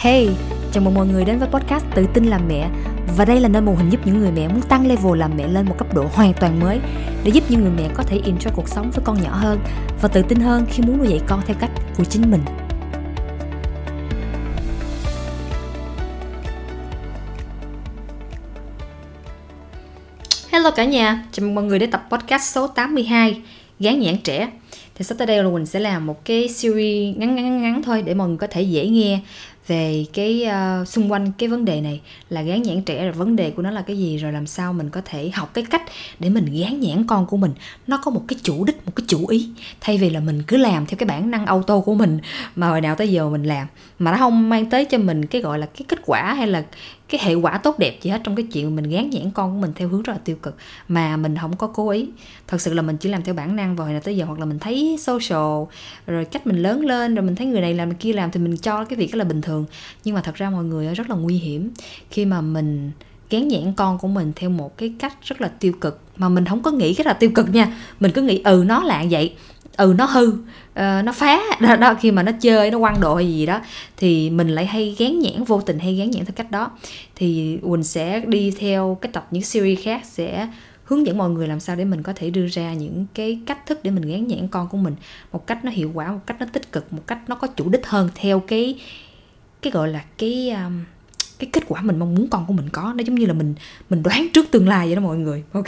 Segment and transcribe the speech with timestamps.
[0.00, 0.28] Hey,
[0.72, 2.70] chào mừng mọi người đến với podcast Tự tin làm mẹ.
[3.16, 5.48] Và đây là nơi mô hình giúp những người mẹ muốn tăng level làm mẹ
[5.48, 6.80] lên một cấp độ hoàn toàn mới
[7.24, 9.58] Để giúp những người mẹ có thể enjoy cuộc sống với con nhỏ hơn
[10.02, 12.40] Và tự tin hơn khi muốn nuôi dạy con theo cách của chính mình.
[20.50, 23.42] Hello cả nhà, chào mừng mọi người đến tập podcast số 82
[23.80, 24.48] Gán nhãn trẻ.
[24.94, 28.02] Thì sắp tới đây là mình sẽ làm một cái series ngắn ngắn ngắn thôi
[28.02, 29.20] để mọi người có thể dễ nghe
[29.68, 30.46] về cái
[30.82, 32.00] uh, xung quanh cái vấn đề này
[32.30, 34.72] là gán nhãn trẻ rồi vấn đề của nó là cái gì rồi làm sao
[34.72, 35.82] mình có thể học cái cách
[36.18, 37.52] để mình gán nhãn con của mình.
[37.86, 39.48] Nó có một cái chủ đích một cái chủ ý.
[39.80, 42.18] Thay vì là mình cứ làm theo cái bản năng auto của mình
[42.56, 43.66] mà hồi nào tới giờ mình làm.
[43.98, 46.64] Mà nó không mang tới cho mình cái gọi là cái kết quả hay là
[47.08, 49.60] cái hệ quả tốt đẹp gì hết trong cái chuyện mình gán nhãn con của
[49.60, 50.56] mình theo hướng rất là tiêu cực,
[50.88, 52.08] mà mình không có cố ý.
[52.46, 54.38] Thật sự là mình chỉ làm theo bản năng và hồi nào tới giờ, hoặc
[54.38, 55.64] là mình thấy social,
[56.06, 58.40] rồi cách mình lớn lên, rồi mình thấy người này làm người kia làm thì
[58.40, 59.64] mình cho cái việc đó là bình thường.
[60.04, 61.70] Nhưng mà thật ra mọi người rất là nguy hiểm
[62.10, 62.90] khi mà mình
[63.30, 66.44] gán nhãn con của mình theo một cái cách rất là tiêu cực, mà mình
[66.44, 67.76] không có nghĩ cái là tiêu cực nha.
[68.00, 69.34] Mình cứ nghĩ ừ nó là vậy
[69.78, 70.28] ừ nó hư.
[70.28, 71.40] Uh, nó phá.
[71.60, 73.60] Đó, đó khi mà nó chơi nó quăng đội hay gì đó
[73.96, 76.70] thì mình lại hay gán nhãn vô tình hay gán nhãn theo cách đó.
[77.14, 80.48] Thì quỳnh sẽ đi theo cái tập những series khác sẽ
[80.84, 83.66] hướng dẫn mọi người làm sao để mình có thể đưa ra những cái cách
[83.66, 84.94] thức để mình gán nhãn con của mình
[85.32, 87.68] một cách nó hiệu quả một cách nó tích cực một cách nó có chủ
[87.68, 88.80] đích hơn theo cái
[89.62, 90.84] cái gọi là cái um,
[91.38, 92.92] cái kết quả mình mong muốn con của mình có.
[92.96, 93.54] Nó giống như là mình
[93.90, 95.44] mình đoán trước tương lai vậy đó mọi người.
[95.52, 95.66] Ok?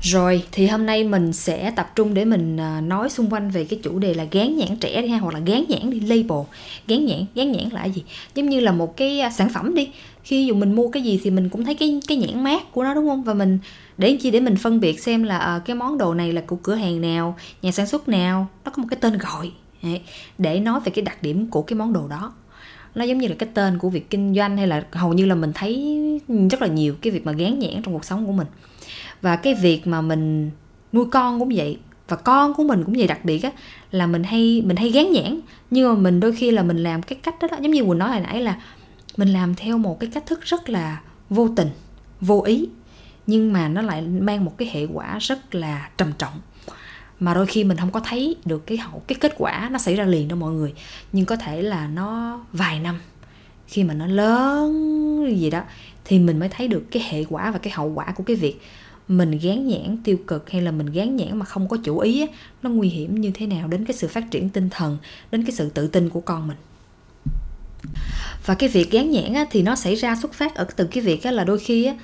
[0.00, 3.64] Rồi thì hôm nay mình sẽ tập trung để mình à, nói xung quanh về
[3.64, 6.46] cái chủ đề là gán nhãn trẻ đi ha hoặc là gán nhãn đi label.
[6.86, 8.04] Gán nhãn gán nhãn là gì?
[8.34, 9.88] Giống như là một cái à, sản phẩm đi.
[10.22, 12.82] Khi dù mình mua cái gì thì mình cũng thấy cái cái nhãn mát của
[12.82, 13.22] nó đúng không?
[13.22, 13.58] Và mình
[13.98, 16.56] để chi để mình phân biệt xem là uh, cái món đồ này là của
[16.56, 19.50] cửa hàng nào nhà sản xuất nào nó có một cái tên gọi
[20.38, 22.32] để nói về cái đặc điểm của cái món đồ đó.
[22.94, 25.34] Nó giống như là cái tên của việc kinh doanh hay là hầu như là
[25.34, 25.98] mình thấy
[26.50, 28.46] rất là nhiều cái việc mà gán nhãn trong cuộc sống của mình
[29.22, 30.50] và cái việc mà mình
[30.92, 31.78] nuôi con cũng vậy
[32.08, 33.50] và con của mình cũng vậy đặc biệt á
[33.90, 35.40] là mình hay mình hay gán nhãn.
[35.70, 37.98] Nhưng mà mình đôi khi là mình làm cái cách đó, đó giống như quỳnh
[37.98, 38.60] nói hồi nãy là
[39.16, 41.00] mình làm theo một cái cách thức rất là
[41.30, 41.68] vô tình
[42.20, 42.68] vô ý.
[43.26, 46.40] Nhưng mà nó lại mang một cái hệ quả rất là trầm trọng.
[47.20, 49.96] Mà đôi khi mình không có thấy được cái hậu cái kết quả nó xảy
[49.96, 50.74] ra liền đâu mọi người.
[51.12, 53.00] Nhưng có thể là nó vài năm
[53.66, 55.62] khi mà nó lớn gì đó
[56.04, 58.60] thì mình mới thấy được cái hệ quả và cái hậu quả của cái việc
[59.08, 62.26] mình gán nhãn tiêu cực hay là mình gán nhãn mà không có chủ ý
[62.62, 64.98] nó nguy hiểm như thế nào đến cái sự phát triển tinh thần
[65.30, 66.56] đến cái sự tự tin của con mình?
[68.46, 71.02] Và cái việc gán nhãn á, thì nó xảy ra xuất phát ở từ cái
[71.02, 71.94] việc á, là đôi khi á,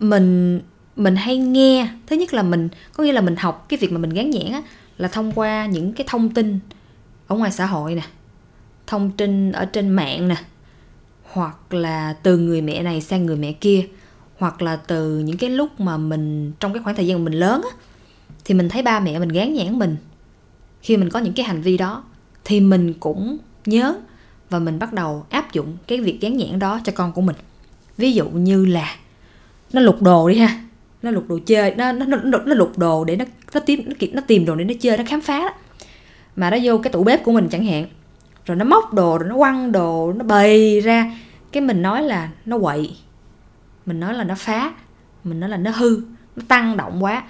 [0.00, 0.60] mình
[0.96, 3.98] mình hay nghe thứ nhất là mình có nghĩa là mình học cái việc mà
[3.98, 4.62] mình gán nhãn á,
[4.98, 6.58] là thông qua những cái thông tin
[7.26, 8.02] ở ngoài xã hội nè
[8.86, 10.36] thông tin ở trên mạng nè
[11.22, 13.86] hoặc là từ người mẹ này sang người mẹ kia
[14.42, 17.38] hoặc là từ những cái lúc mà mình trong cái khoảng thời gian mà mình
[17.38, 17.70] lớn á
[18.44, 19.96] thì mình thấy ba mẹ mình gán nhãn mình.
[20.80, 22.04] Khi mình có những cái hành vi đó
[22.44, 23.94] thì mình cũng nhớ
[24.50, 27.36] và mình bắt đầu áp dụng cái việc gán nhãn đó cho con của mình.
[27.96, 28.96] Ví dụ như là
[29.72, 30.62] nó lục đồ đi ha
[31.02, 33.94] nó lục đồ chơi nó nó nó, nó lục đồ để nó nó tìm nó,
[34.12, 35.54] nó tìm đồ để nó chơi nó khám phá đó.
[36.36, 37.86] mà nó vô cái tủ bếp của mình chẳng hạn
[38.46, 41.16] rồi nó móc đồ rồi nó quăng đồ nó bày ra
[41.52, 42.96] cái mình nói là nó quậy
[43.86, 44.72] mình nói là nó phá,
[45.24, 46.02] mình nói là nó hư,
[46.36, 47.24] nó tăng động quá.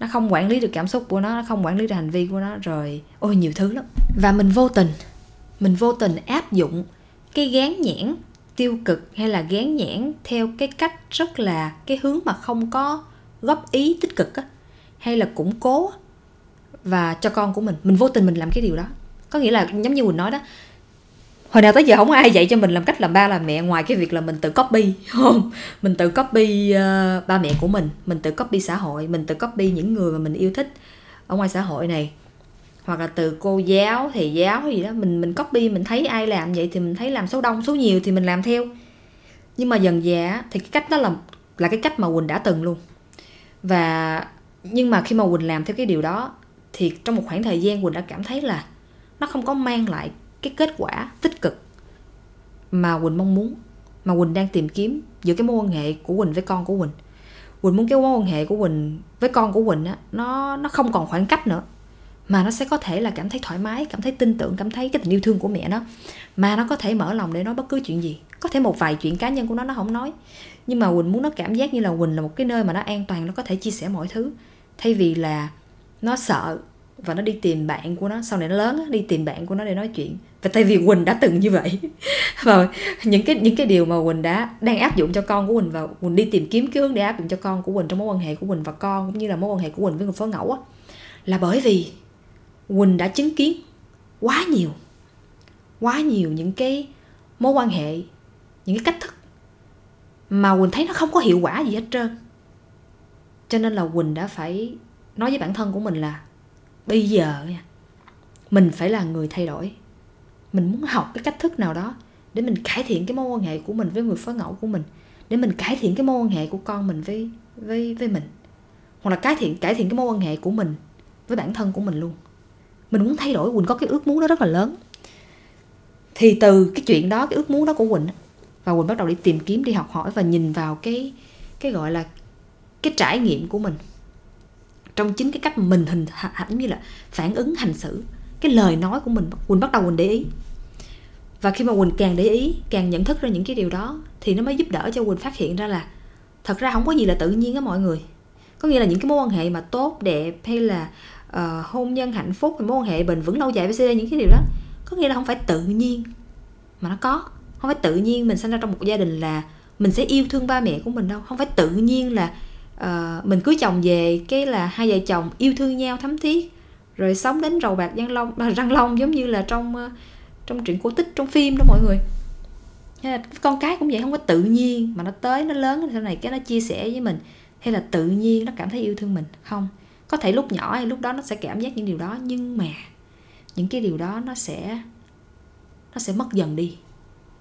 [0.00, 2.10] Nó không quản lý được cảm xúc của nó nó không quản lý được hành
[2.10, 3.84] vi của nó, rồi, ôi, nhiều thứ lắm.
[4.22, 4.88] Và mình vô tình,
[5.60, 6.84] mình vô tình áp dụng
[7.34, 8.14] cái gán nhãn
[8.56, 12.70] tiêu cực hay là gán nhãn theo cái cách rất là, cái hướng mà không
[12.70, 13.04] có
[13.42, 14.42] góp ý tích cực á,
[14.98, 15.90] hay là củng cố
[16.84, 17.76] và cho con của mình.
[17.82, 18.84] Mình vô tình mình làm cái điều đó.
[19.30, 20.40] Có nghĩa là giống như mình nói đó
[21.56, 23.62] hồi nào tới giờ không ai dạy cho mình làm cách làm ba làm mẹ
[23.62, 25.50] ngoài cái việc là mình tự copy không?
[25.82, 29.34] Mình tự copy uh, ba mẹ của mình mình tự copy xã hội mình tự
[29.34, 30.72] copy những người mà mình yêu thích
[31.26, 32.10] ở ngoài xã hội này.
[32.84, 36.26] Hoặc là từ cô giáo thầy giáo gì đó mình mình copy mình thấy ai
[36.26, 38.64] làm vậy thì mình thấy làm số đông số nhiều thì mình làm theo.
[39.56, 41.10] Nhưng mà dần dà thì cái cách đó là
[41.58, 42.76] là cái cách mà quỳnh đã từng luôn.
[43.62, 44.24] Và
[44.62, 46.34] nhưng mà khi mà quỳnh làm theo cái điều đó
[46.72, 48.64] thì trong một khoảng thời gian quỳnh đã cảm thấy là
[49.20, 50.10] nó không có mang lại
[50.48, 51.62] cái kết quả tích cực
[52.70, 53.54] mà quỳnh mong muốn,
[54.04, 56.78] mà quỳnh đang tìm kiếm giữa cái mối quan hệ của quỳnh với con của
[56.78, 56.90] quỳnh.
[57.62, 60.68] Quỳnh muốn cái mối quan hệ của quỳnh với con của quỳnh á, nó nó
[60.68, 61.62] không còn khoảng cách nữa,
[62.28, 64.70] mà nó sẽ có thể là cảm thấy thoải mái, cảm thấy tin tưởng, cảm
[64.70, 65.80] thấy cái tình yêu thương của mẹ nó,
[66.36, 68.20] mà nó có thể mở lòng để nói bất cứ chuyện gì.
[68.40, 70.12] Có thể một vài chuyện cá nhân của nó nó không nói,
[70.66, 72.72] nhưng mà quỳnh muốn nó cảm giác như là quỳnh là một cái nơi mà
[72.72, 74.30] nó an toàn, nó có thể chia sẻ mọi thứ.
[74.78, 75.50] Thay vì là
[76.02, 76.58] nó sợ
[76.98, 78.22] và nó đi tìm bạn của nó.
[78.22, 80.16] Sau này nó lớn đi tìm bạn của nó để nói chuyện.
[80.42, 81.78] Và tại vì quỳnh đã từng như vậy.
[82.42, 82.68] Và
[83.04, 85.70] những cái những cái điều mà quỳnh đã, đang áp dụng cho con của quỳnh
[85.70, 87.98] và quỳnh đi tìm kiếm cái hướng để áp dụng cho con của quỳnh trong
[87.98, 89.96] mối quan hệ của quỳnh và con, cũng như là mối quan hệ của quỳnh
[89.96, 90.58] với người phối ngẫu á,
[91.24, 91.92] là bởi vì
[92.68, 93.60] quỳnh đã chứng kiến
[94.20, 94.70] quá nhiều
[95.80, 96.88] quá nhiều những cái
[97.38, 97.96] mối quan hệ,
[98.66, 99.14] những cái cách thức
[100.30, 102.18] mà quỳnh thấy nó không có hiệu quả gì hết trơn.
[103.48, 104.74] Cho nên là quỳnh đã phải
[105.16, 106.20] nói với bản thân của mình là
[106.86, 107.62] bây giờ nha,
[108.50, 109.72] mình phải là người thay đổi.
[110.52, 111.94] Mình muốn học cái cách thức nào đó
[112.34, 114.66] để mình cải thiện cái mối quan hệ của mình với người phối ngẫu của
[114.66, 114.82] mình,
[115.30, 118.22] để mình cải thiện cái mối quan hệ của con mình với với với mình.
[119.02, 120.74] Hoặc là cải thiện cải thiện cái mối quan hệ của mình
[121.28, 122.12] với bản thân của mình luôn.
[122.90, 124.74] Mình muốn thay đổi quỳnh có cái ước muốn đó rất là lớn.
[126.14, 128.06] Thì từ cái chuyện đó, cái ước muốn đó của quỳnh
[128.64, 131.12] và quỳnh bắt đầu đi tìm kiếm, đi học hỏi và nhìn vào cái
[131.60, 132.04] cái gọi là
[132.82, 133.74] cái trải nghiệm của mình
[134.96, 136.78] trong chính cái cách mình hình ảnh như là
[137.10, 138.02] phản ứng hành xử.
[138.40, 140.24] Cái lời nói của mình quỳnh bắt đầu quỳnh để ý.
[141.42, 144.00] Và khi mà quỳnh càng để ý càng nhận thức ra những cái điều đó
[144.20, 145.84] thì nó mới giúp đỡ cho quỳnh phát hiện ra là
[146.44, 148.00] thật ra không có gì là tự nhiên á mọi người.
[148.58, 150.88] Có nghĩa là những cái mối quan hệ mà tốt đẹp hay là
[151.28, 154.18] uh, hôn nhân hạnh phúc mối quan hệ bền vững lâu dài với những cái
[154.18, 154.38] điều đó
[154.84, 156.02] có nghĩa là không phải tự nhiên
[156.80, 157.22] mà nó có.
[157.58, 159.42] Không phải tự nhiên mình sinh ra trong một gia đình là
[159.78, 161.20] mình sẽ yêu thương ba mẹ của mình đâu.
[161.20, 162.34] Không phải tự nhiên là
[162.80, 166.52] uh, mình cưới chồng về cái là hai vợ chồng yêu thương nhau thấm thiết.
[166.96, 169.92] Rồi sống đến rầu bạc răng long à, răng long giống như là trong uh,
[170.46, 171.98] trong truyện cổ tích trong phim đó mọi người.
[173.02, 175.88] Hay là con cái cũng vậy không có tự nhiên mà nó tới nó lớn
[175.92, 177.18] sau này cái nó chia sẻ với mình.
[177.60, 179.68] Hay là tự nhiên nó cảm thấy yêu thương mình không?
[180.08, 182.56] Có thể lúc nhỏ hay lúc đó nó sẽ cảm giác những điều đó nhưng
[182.56, 182.66] mà
[183.56, 184.82] những cái điều đó nó sẽ
[185.94, 186.76] nó sẽ mất dần đi.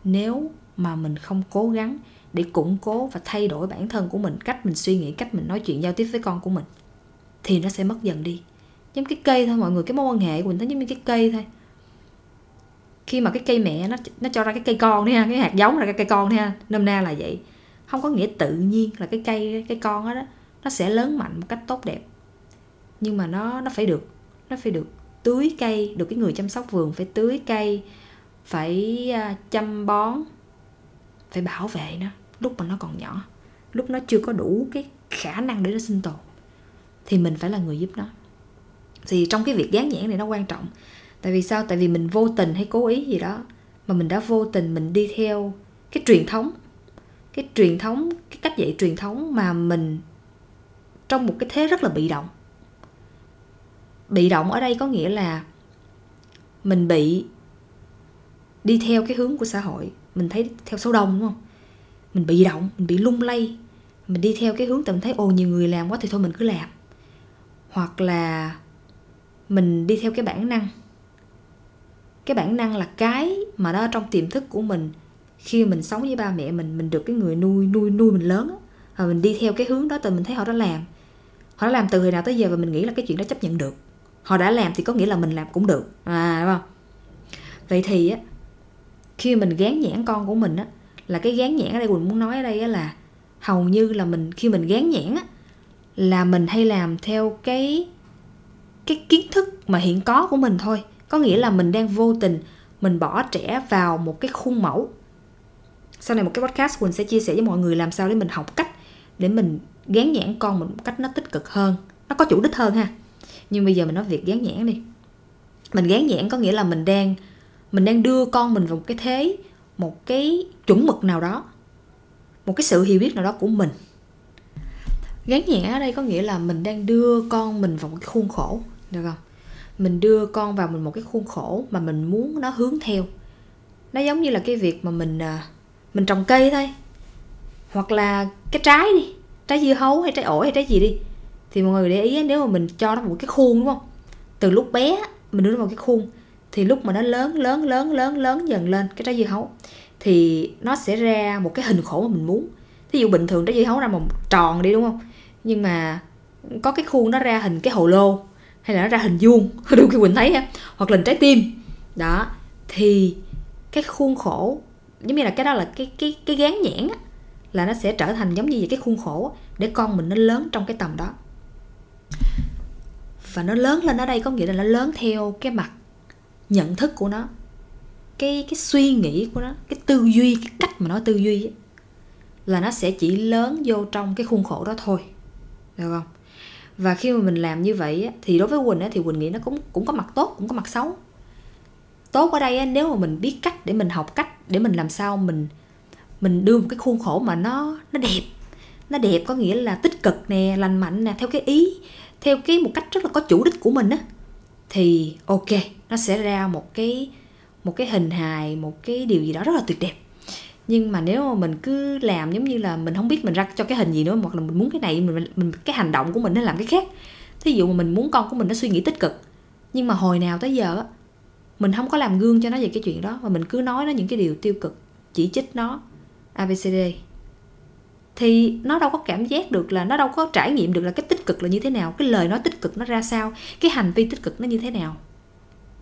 [0.04, 1.98] Nếu mà mình không cố gắng
[2.36, 5.34] để củng cố và thay đổi bản thân của mình cách mình suy nghĩ cách
[5.34, 6.64] mình nói chuyện giao tiếp với con của mình
[7.44, 8.42] thì nó sẽ mất dần đi.
[8.94, 10.86] Giống cái cây thôi mọi người cái mối quan hệ của mình nó giống như
[10.86, 11.46] cái cây thôi.
[13.08, 15.56] Khi mà cái cây mẹ nó nó cho ra cái cây con nha cái hạt
[15.56, 17.40] giống là cái cây con nha nôm na là vậy.
[17.86, 20.22] Không có nghĩa tự nhiên là cái cây cái con đó, đó
[20.64, 22.00] nó sẽ lớn mạnh một cách tốt đẹp.
[23.02, 24.08] Nhưng mà nó nó phải được
[24.50, 24.88] nó phải được
[25.24, 27.84] tưới cây được cái người chăm sóc vườn phải tưới cây
[28.46, 30.24] phải à, chăm bón
[31.32, 32.08] phải bảo vệ nó
[32.40, 33.26] lúc mà nó còn nhỏ,
[33.74, 36.14] lúc nó chưa có đủ cái khả năng để nó sinh tồn,
[37.06, 38.06] thì mình phải là người giúp nó.
[39.08, 40.68] Thì trong cái việc dán nhãn này nó quan trọng.
[41.22, 41.66] Tại vì sao?
[41.68, 43.44] Tại vì mình vô tình hay cố ý gì đó,
[43.88, 45.54] mà mình đã vô tình mình đi theo
[45.92, 46.52] cái truyền thống,
[47.34, 50.00] cái truyền thống, cái cách dạy truyền thống mà mình
[51.08, 52.28] trong một cái thế rất là bị động.
[54.10, 55.44] Bị động ở đây có nghĩa là
[56.64, 57.26] mình bị
[58.64, 61.42] đi theo cái hướng của xã hội, mình thấy theo số đông, đúng không?
[62.16, 63.58] Mình bị động, mình bị lung lay.
[64.08, 66.34] Mình đi theo cái hướng tầm thấy ồ, nhiều người làm quá thì thôi mình
[66.34, 66.70] cứ làm.
[67.70, 68.56] Hoặc là
[69.50, 70.68] mình đi theo cái bản năng.
[72.26, 74.92] Cái bản năng là cái mà đó trong tiềm thức của mình,
[75.38, 78.28] khi mình sống với ba mẹ mình mình được cái người nuôi nuôi nuôi mình
[78.28, 78.58] lớn
[78.96, 80.82] và mình đi theo cái hướng đó từ mình thấy họ đã làm.
[81.56, 83.24] Họ đã làm từ hồi nào tới giờ và mình nghĩ là cái chuyện đó
[83.24, 83.76] chấp nhận được.
[84.24, 85.90] Họ đã làm thì có nghĩa là mình làm cũng được.
[86.04, 86.70] À đúng không?
[87.70, 88.18] Vậy thì á,
[89.18, 90.66] khi mình gán nhãn con của mình á
[91.08, 92.94] là cái gán nhãn ở đây quỳnh muốn nói ở đây là
[93.40, 95.22] hầu như là mình, khi mình gán nhãn á,
[95.96, 97.88] là mình hay làm theo cái
[98.86, 100.84] cái kiến thức mà hiện có của mình thôi.
[101.10, 102.40] Có nghĩa là mình đang vô tình
[102.82, 104.90] mình bỏ trẻ vào một cái khuôn mẫu.
[106.00, 108.16] Sau này một cái podcast quỳnh sẽ chia sẻ với mọi người làm sao để
[108.16, 108.72] mình học cách
[109.20, 111.76] để mình gán nhãn con mình một cách nó tích cực hơn.
[112.10, 112.88] Nó có chủ đích hơn ha.
[113.50, 114.82] Nhưng bây giờ mình nói việc gán nhãn đi.
[115.74, 117.16] Mình gán nhãn có nghĩa là mình đang
[117.72, 119.38] mình đang đưa con mình vào một cái thế
[119.78, 121.44] một cái chuẩn mực nào đó,
[122.46, 123.70] một cái sự hiểu biết nào đó của mình.
[125.26, 128.08] Gán nhẹ ở đây có nghĩa là mình đang đưa con mình vào một cái
[128.08, 128.60] khuôn khổ,
[128.92, 129.18] được không?
[129.78, 133.06] Mình đưa con vào mình một cái khuôn khổ mà mình muốn nó hướng theo.
[133.94, 135.44] Nó giống như là cái việc mà mình à,
[135.94, 136.70] mình trồng cây thôi.
[137.72, 139.14] Hoặc là cái trái đi,
[139.48, 140.98] trái dưa hấu hay trái ổi hay trái gì đi.
[141.52, 143.80] Thì mọi người để ý nếu mà mình cho nó một cái khuôn, đúng không?
[144.40, 144.98] Từ lúc bé
[145.32, 146.08] mình đưa nó vào cái khuôn
[146.56, 149.52] thì lúc mà nó lớn lớn lớn lớn lớn dần lên cái trái dưa hấu
[150.00, 152.48] thì nó sẽ ra một cái hình khổ mà mình muốn.
[152.92, 155.00] Thí dụ bình thường trái dưa hấu ra một tròn đi đúng không?
[155.44, 156.00] Nhưng mà
[156.62, 158.24] có cái khuôn nó ra hình cái hồ lô
[158.62, 161.16] hay là nó ra hình vuông đôi khi quỳnh thấy ha hoặc là hình trái
[161.16, 161.64] tim.
[161.96, 162.28] Đó
[162.68, 163.16] thì
[163.72, 164.62] cái khuôn khổ
[165.02, 166.96] giống như là cái đó là cái cái cái gán nhãn á,
[167.54, 170.16] là nó sẽ trở thành giống như vậy cái khuôn khổ để con mình nó
[170.16, 171.10] lớn trong cái tầm đó.
[173.34, 175.72] Và nó lớn lên ở đây có nghĩa là nó lớn theo cái mặt
[176.50, 177.28] nhận thức của nó
[178.18, 181.44] cái cái suy nghĩ của nó cái tư duy cái cách mà nó tư duy
[181.44, 181.54] ấy,
[182.46, 185.00] là nó sẽ chỉ lớn vô trong cái khuôn khổ đó thôi
[185.78, 186.04] được không?
[186.78, 189.20] Và khi mà mình làm như vậy ấy, thì đối với quỳnh ấy, thì quỳnh
[189.20, 190.98] nghĩ nó cũng cũng có mặt tốt cũng có mặt xấu.
[192.12, 194.74] Tốt ở đây ấy, nếu mà mình biết cách để mình học cách để mình
[194.74, 195.48] làm sao mình
[196.22, 198.22] mình đưa một cái khuôn khổ mà nó nó đẹp
[198.90, 201.74] nó đẹp có nghĩa là tích cực nè lành mạnh nè theo cái ý
[202.22, 203.98] theo cái một cách rất là có chủ đích của mình á
[204.76, 205.50] thì ok
[205.90, 207.10] nó sẽ ra một cái
[207.64, 209.94] một cái hình hài một cái điều gì đó rất là tuyệt đẹp.
[210.68, 213.48] Nhưng mà nếu mà mình cứ làm giống như là mình không biết mình ra
[213.56, 215.92] cho cái hình gì nữa hoặc là mình muốn cái này mình, mình cái hành
[215.92, 216.84] động của mình nó làm cái khác.
[217.40, 219.22] Thí dụ mà mình muốn con của mình nó suy nghĩ tích cực
[219.74, 220.84] nhưng mà hồi nào tới giờ
[221.60, 223.86] mình không có làm gương cho nó về cái chuyện đó mà mình cứ nói
[223.86, 224.76] nó những cái điều tiêu cực
[225.14, 225.82] chỉ trích nó
[226.34, 226.76] abcd
[228.16, 230.92] thì nó đâu có cảm giác được là nó đâu có trải nghiệm được là
[230.92, 233.34] cái tích cực là như thế nào, cái lời nói tích cực nó ra sao,
[233.60, 234.96] cái hành vi tích cực nó như thế nào.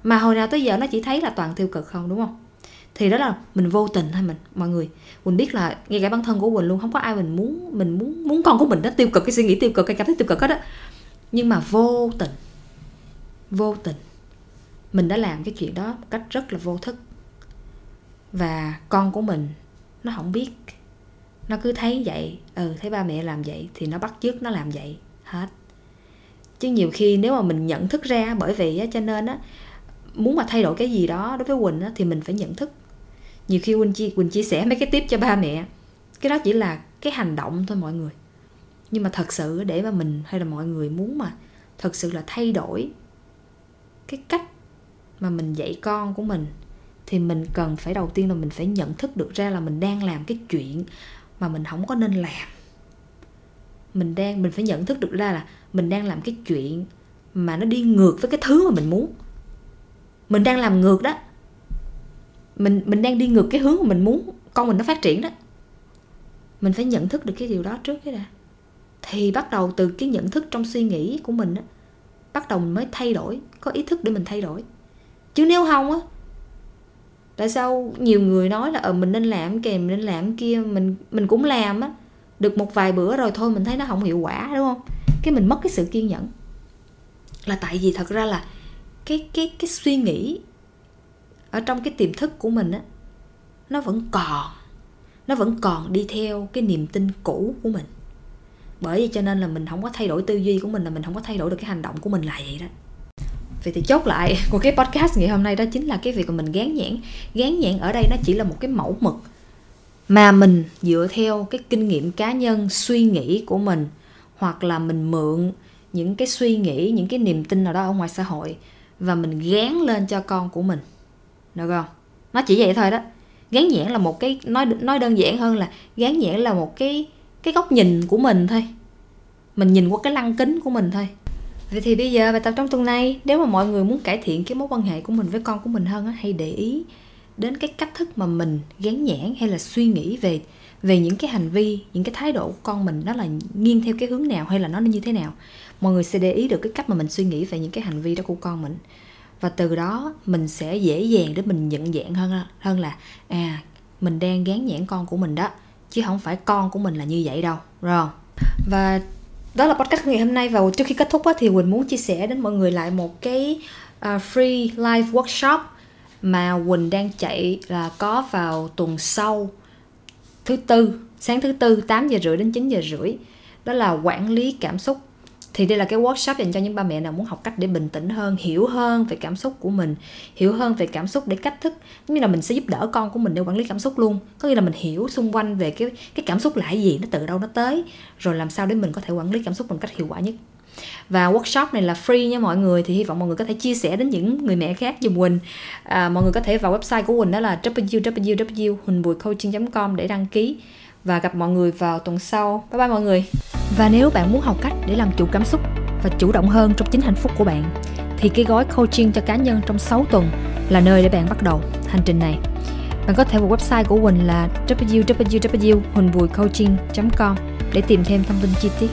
[0.04, 2.40] Mà hồi nào tới giờ nó chỉ thấy là toàn tiêu cực không, đúng không?
[2.96, 4.90] Thì đó là mình vô tình thôi mình, mọi người.
[5.26, 7.70] Mình biết là ngay cả bản thân của quỳnh luôn, không có ai mình muốn
[7.78, 9.96] mình muốn muốn con của mình nó tiêu cực, cái suy nghĩ tiêu cực, cái
[9.96, 10.56] cảm thấy tiêu cực hết đó
[11.32, 12.32] nhưng mà vô tình
[13.52, 13.96] vô tình,
[14.94, 16.96] mình đã làm cái chuyện đó một cách rất là vô thức.
[18.32, 19.50] Và con của mình,
[20.04, 20.50] nó không biết
[21.48, 24.50] nó cứ thấy vậy ừ thấy ba mẹ làm vậy thì nó bắt chước nó
[24.50, 25.48] làm vậy, hết.
[26.60, 29.38] Chứ nhiều khi nếu mà mình nhận thức ra, bởi vì á, cho nên á,
[30.14, 32.56] muốn mà thay đổi cái gì đó đối với quỳnh á, thì mình phải nhận
[32.56, 32.72] thức.
[33.48, 35.66] Nhiều khi quỳnh chia quỳnh chia sẻ mấy cái tiếp cho ba mẹ.
[36.22, 38.12] Cái đó chỉ là cái hành động thôi mọi người.
[38.92, 41.34] Nhưng mà thật sự để mà mình hay là mọi người muốn mà
[41.78, 42.90] thật sự là thay đổi
[44.08, 44.42] cái cách
[45.20, 46.46] mà mình dạy con của mình,
[47.06, 49.80] thì mình cần phải đầu tiên là mình phải nhận thức được ra là mình
[49.80, 50.84] đang làm cái chuyện
[51.40, 52.48] mà mình không có nên làm.
[53.94, 56.86] Mình đang, mình phải nhận thức được ra là mình đang làm cái chuyện
[57.34, 59.14] mà nó đi ngược với cái thứ mà mình muốn.
[60.30, 61.18] Mình đang làm ngược đó.
[62.56, 65.22] Mình mình đang đi ngược cái hướng mà mình muốn, con mình nó phát triển
[65.22, 65.30] đó.
[66.62, 68.26] Mình phải nhận thức được cái điều đó trước cái đã.
[69.02, 71.62] Thì bắt đầu từ cái nhận thức trong suy nghĩ của mình á,
[72.34, 74.64] bắt đầu mình mới thay đổi, có ý thức để mình thay đổi.
[75.34, 75.98] Chứ nếu không á
[77.36, 80.64] tại sao nhiều người nói là ờ mình nên làm kèm, mình nên làm kia,
[80.66, 81.94] mình mình cũng làm á,
[82.40, 84.82] được một vài bữa rồi thôi mình thấy nó không hiệu quả, đúng không?
[85.24, 86.28] Cái mình mất cái sự kiên nhẫn.
[87.46, 88.46] Là tại vì thật ra là
[89.06, 90.40] cái cái cái suy nghĩ
[91.52, 92.82] ở trong cái tiềm thức của mình á,
[93.70, 94.52] nó vẫn còn,
[95.28, 97.86] nó vẫn còn đi theo cái niềm tin cũ của mình.
[98.82, 100.90] Bởi vậy cho nên là mình không có thay đổi tư duy của mình, là
[100.90, 102.66] mình không có thay đổi được cái hành động của mình là vậy đó
[103.64, 106.30] vậy thì chốt lại của cái podcast ngày hôm nay đó chính là cái việc
[106.30, 106.98] mà mình gán nhãn.
[107.34, 109.16] Gán nhãn ở đây nó chỉ là một cái mẫu mực
[110.08, 113.88] mà mình dựa theo cái kinh nghiệm cá nhân, suy nghĩ của mình,
[114.38, 115.52] hoặc là mình mượn
[115.94, 118.56] những cái suy nghĩ, những cái niềm tin nào đó ở ngoài xã hội
[119.00, 120.80] và mình gán lên cho con của mình.
[121.56, 121.86] Được không?
[122.34, 123.00] Nó chỉ vậy thôi đó.
[123.52, 126.76] Gán nhãn là một cái, nói nói đơn giản hơn là gán nhãn là một
[126.76, 127.08] cái
[127.44, 128.68] cái góc nhìn của mình thôi.
[129.56, 131.08] Mình nhìn qua cái lăng kính của mình thôi.
[131.74, 134.18] Vậy thì bây giờ bài tập trong tuần này Nếu mà mọi người muốn cải
[134.18, 136.84] thiện cái mối quan hệ của mình với con của mình hơn Hãy để ý
[137.38, 140.42] đến cái cách thức mà mình gán nhãn hay là suy nghĩ về
[140.84, 143.82] về những cái hành vi, những cái thái độ của con mình nó là nghiêng
[143.82, 145.34] theo cái hướng nào hay là nó như thế nào.
[145.82, 147.84] Mọi người sẽ để ý được cái cách mà mình suy nghĩ về những cái
[147.84, 148.78] hành vi đó của con mình.
[149.42, 152.96] Và từ đó mình sẽ dễ dàng để mình nhận dạng hơn hơn là
[153.28, 153.62] à
[154.02, 155.50] mình đang gán nhãn con của mình đó
[155.92, 158.08] chứ không phải con của mình là như vậy đâu, rồi
[158.70, 159.02] Và
[159.56, 161.98] đó là podcast ngày hôm nay và trước khi kết thúc thì Quỳnh muốn chia
[161.98, 163.62] sẻ đến mọi người lại một cái
[164.00, 165.60] à, free live workshop
[166.22, 169.50] mà Quỳnh đang chạy là có vào tuần sau,
[170.46, 173.18] thứ tư, sáng thứ tư 8 giờ rưỡi đến 9 giờ rưỡi.
[173.66, 174.98] Đó là quản lý cảm xúc
[175.54, 177.68] thì đây là cái workshop dành cho những ba mẹ nào muốn học cách để
[177.68, 179.96] bình tĩnh hơn hiểu hơn về cảm xúc của mình
[180.36, 181.74] hiểu hơn về cảm xúc để cách thức
[182.08, 184.20] như là mình sẽ giúp đỡ con của mình để quản lý cảm xúc luôn.
[184.38, 187.00] Có nghĩa là mình hiểu xung quanh về cái cái cảm xúc là cái gì
[187.02, 187.84] nó từ đâu nó tới
[188.20, 190.20] rồi làm sao để mình có thể quản lý cảm xúc một cách hiệu quả
[190.20, 190.36] nhất.
[191.10, 193.54] Và workshop này là free nha mọi người thì hy vọng mọi người có thể
[193.54, 195.40] chia sẻ đến những người mẹ khác giùm Quỳnh.
[195.84, 200.58] À, mọi người có thể vào website của Quỳnh đó là www.huỳnhbùicoaching.com để đăng ký
[201.04, 202.64] và gặp mọi người vào tuần sau.
[202.72, 203.26] Bye bye mọi người.
[203.78, 205.62] Và nếu bạn muốn học cách để làm chủ cảm xúc
[206.04, 207.64] và chủ động hơn trong chính hạnh phúc của bạn,
[208.18, 210.30] thì cái gói coaching cho cá nhân trong 6 tuần
[210.70, 212.38] là nơi để bạn bắt đầu hành trình này.
[213.08, 217.36] Bạn có thể vào website của Quỳnh là www.huỳnhbùiccoaching.com
[217.74, 218.90] để tìm thêm thông tin chi tiết.